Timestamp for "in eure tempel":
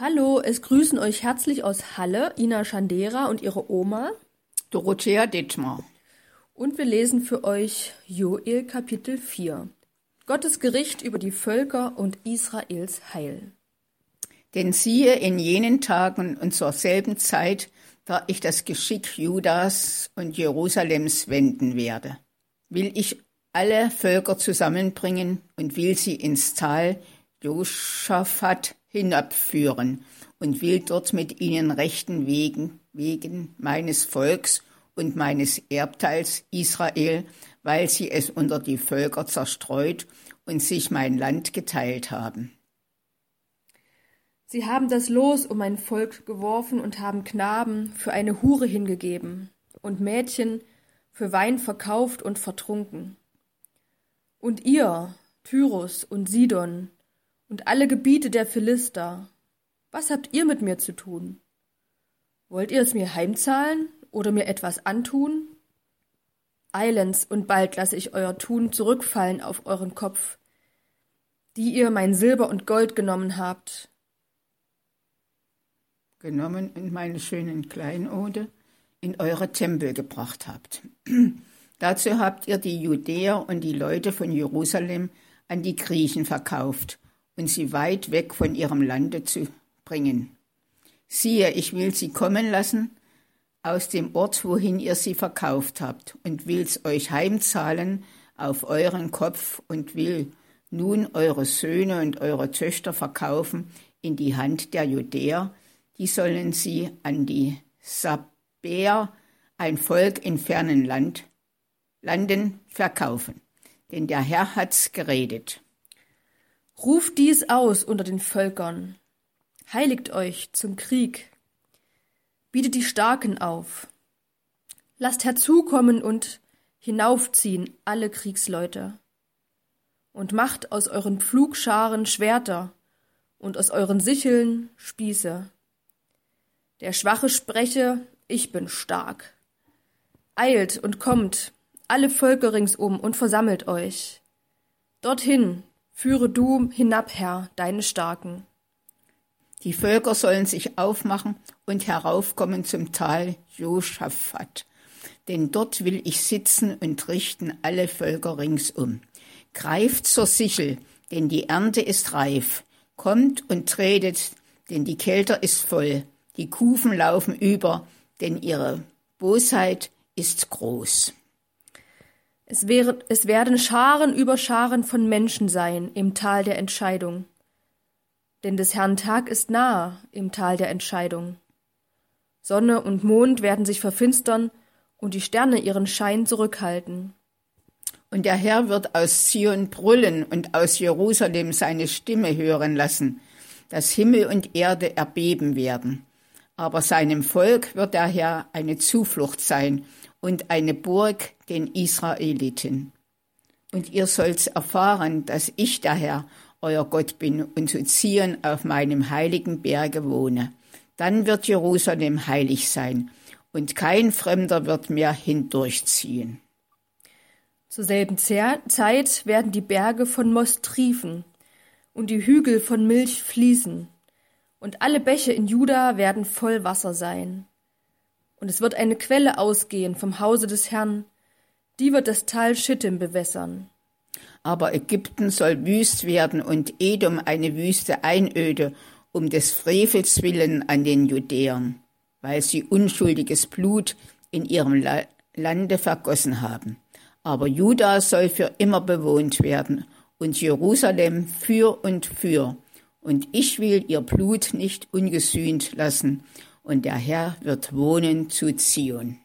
79.00-79.94